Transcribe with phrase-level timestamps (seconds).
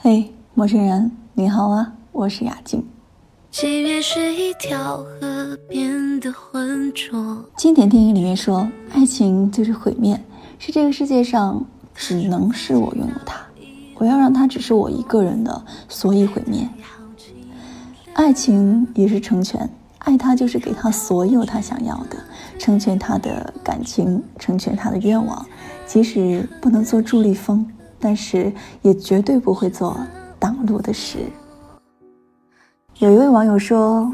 [0.00, 2.86] 嘿，陌生人，你好啊，我是雅静。
[3.50, 7.44] 即便是一条河边的浑浊。
[7.56, 10.18] 经典电影里面说，爱情就是毁灭，
[10.60, 11.66] 是这个世界上
[11.96, 13.40] 只能是我拥有它，
[13.96, 16.68] 我要让它只是我一个人的，所以毁灭。
[18.12, 19.68] 爱情也是成全，
[19.98, 22.16] 爱他就是给他所有他想要的，
[22.56, 25.44] 成全他的感情，成全他的愿望，
[25.88, 27.68] 即使不能做助力峰。
[28.00, 28.52] 但是
[28.82, 29.98] 也绝对不会做
[30.38, 31.18] 挡路的事。
[32.98, 34.12] 有一位网友说：“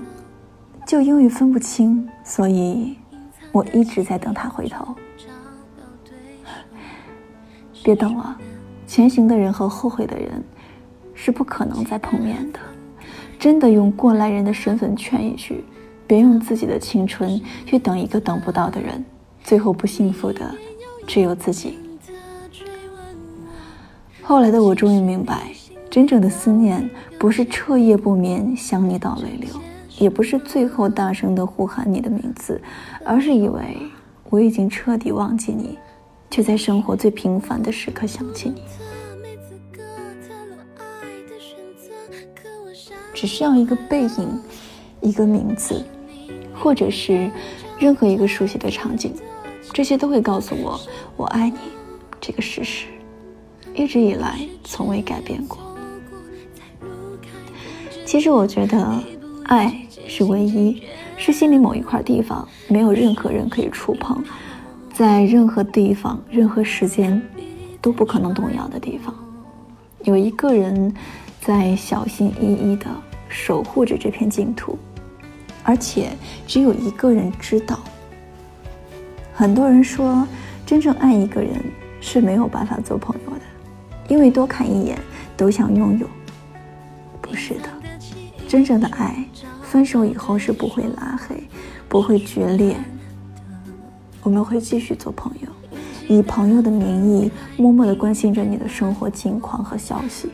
[0.87, 2.97] 就因为分不清，所以
[3.53, 4.95] 我一直在等他回头。
[7.83, 8.37] 别等了，
[8.87, 10.43] 前行的人和后悔的人
[11.15, 12.59] 是不可能再碰面的。
[13.39, 15.63] 真的用过来人的身份劝一句：
[16.07, 19.05] 别用自己的青春去等一个等不到的人，
[19.43, 20.55] 最后不幸福的
[21.07, 21.79] 只有自己。”
[24.27, 25.53] 后来的我终于明白，
[25.91, 26.89] 真正的思念
[27.19, 29.51] 不是彻夜不眠想你到泪流，
[29.99, 32.59] 也不是最后大声的呼喊你的名字，
[33.05, 33.77] 而是以为
[34.31, 35.79] 我已经彻底忘记你，
[36.31, 38.63] 却在生活最平凡的时刻想起你。
[43.13, 44.41] 只需要一个背影，
[45.03, 45.85] 一个名字，
[46.55, 47.31] 或者是
[47.79, 49.13] 任何一个熟悉的场景，
[49.71, 50.81] 这些都会告诉我
[51.15, 51.59] 我爱你
[52.19, 52.87] 这个事实。
[53.75, 55.59] 一直以来从未改变过。
[58.07, 59.03] 其实我觉得，
[59.45, 60.83] 爱是唯一，
[61.17, 64.23] 是心里某一块地方没有任何人可以触碰，
[64.93, 67.21] 在任何地方、任何时间
[67.81, 69.13] 都不可能动摇的地方。
[70.05, 70.95] 有一个人
[71.41, 72.87] 在小心翼翼地
[73.29, 74.79] 守护着这片净土，
[75.65, 76.11] 而且
[76.47, 77.81] 只有一个人知道。
[79.33, 80.25] 很多人说，
[80.65, 81.51] 真正爱一个人
[82.01, 83.41] 是没有办法做朋友的。
[84.15, 84.97] 因为多看一眼
[85.37, 86.07] 都想拥有，
[87.21, 87.69] 不是的，
[88.47, 89.25] 真正的爱，
[89.61, 91.43] 分手以后是不会拉黑，
[91.89, 92.77] 不会决裂，
[94.23, 95.49] 我们会继续做朋友，
[96.09, 100.31] 以朋友的名义默默的关心着你的生活近况和消息，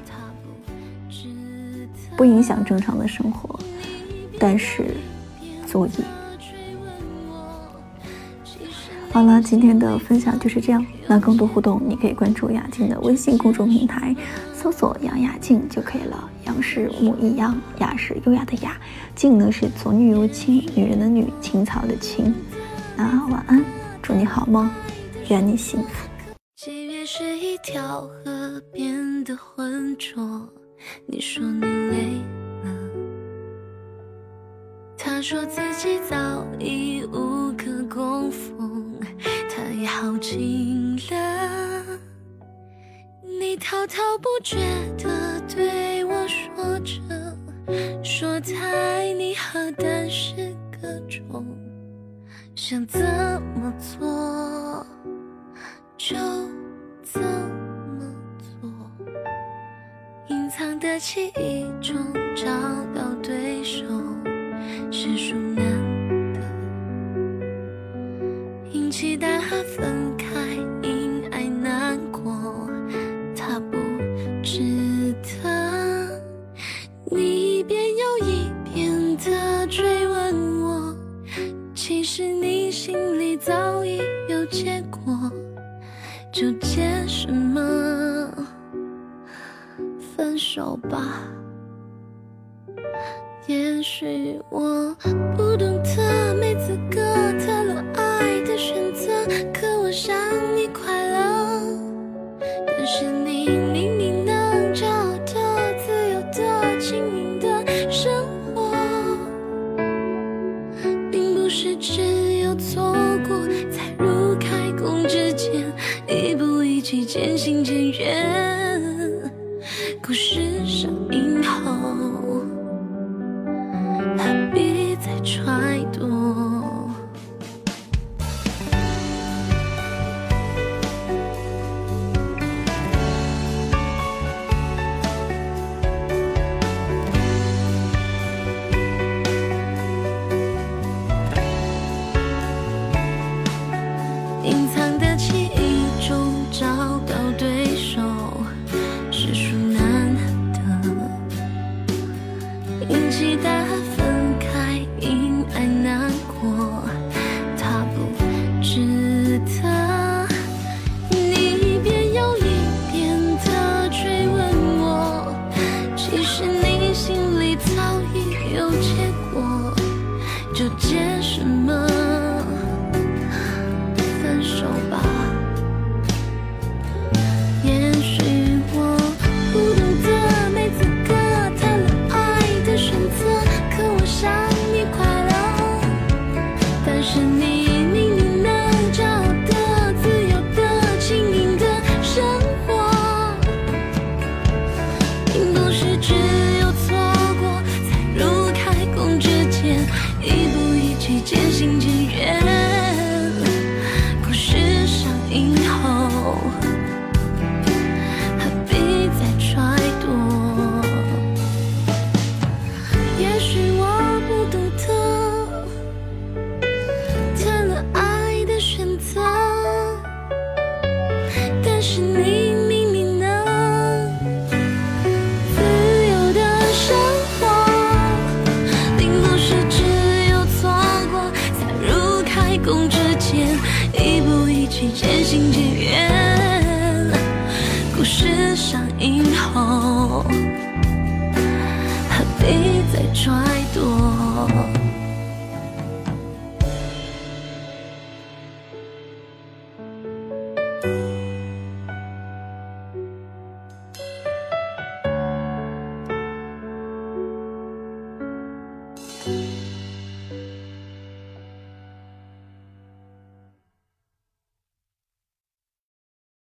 [2.19, 3.59] 不影响正常的生活，
[4.39, 4.95] 但是
[5.67, 5.91] 足以。
[9.13, 10.87] 好了，今天的分享就是这样。
[11.09, 14.15] 那更多互动，你可以关注雅静的微信公众平台，
[14.55, 16.31] 搜索“杨雅静”就可以了。
[16.47, 18.81] 杨是木易杨，雅是优雅的雅，
[19.17, 22.33] 静呢是左女右青，女人的女，青草的青。
[22.97, 23.65] 那晚安，
[24.01, 24.71] 祝你好梦，
[25.29, 26.09] 愿你幸福。
[26.55, 30.49] 即便是一条河边的浑浊，
[31.07, 32.23] 你说你累
[32.63, 32.71] 了，
[34.97, 36.17] 他说自己早
[36.61, 37.51] 已无
[37.93, 38.99] 供奉。
[39.49, 41.83] 太耗尽了，
[43.23, 44.57] 你滔滔不绝
[44.97, 47.01] 地对我说着，
[48.03, 51.45] 说爱你和但是各种，
[52.55, 53.01] 想怎
[53.57, 54.87] 么做
[55.99, 56.17] 就
[57.03, 58.71] 怎么做，
[60.29, 61.97] 隐藏的记忆中
[62.35, 62.47] 找
[62.95, 63.85] 到对手
[64.91, 65.35] 是属
[69.51, 70.27] 怕分开，
[70.81, 72.23] 因爱难过，
[73.35, 73.77] 他不
[74.45, 76.23] 值得。
[77.11, 80.95] 你一遍又一遍的追问我，
[81.75, 85.03] 其实你心里早已有结果，
[86.33, 88.33] 纠结什么？
[90.17, 91.25] 分手吧。
[93.49, 94.95] 也许我
[95.37, 97.01] 不懂得没资格
[97.45, 98.10] 谈论爱
[98.61, 99.09] 选择，
[99.55, 100.15] 可我想
[100.55, 101.17] 你快乐。
[102.67, 104.87] 但是你明明能找
[105.33, 108.13] 到自由的、轻盈的生
[108.55, 108.71] 活，
[111.11, 112.03] 并不是只
[112.41, 112.93] 有错
[113.27, 113.35] 过
[113.71, 115.51] 才如开弓之箭，
[116.07, 118.70] 一步一棋渐行渐远。
[166.21, 169.75] 其实你心里早已有结果
[170.53, 171.90] 纠结什么
[234.89, 237.13] 渐行渐远
[237.95, 240.25] 故事上映后
[242.09, 243.35] 何必再揣
[243.75, 244.80] 度？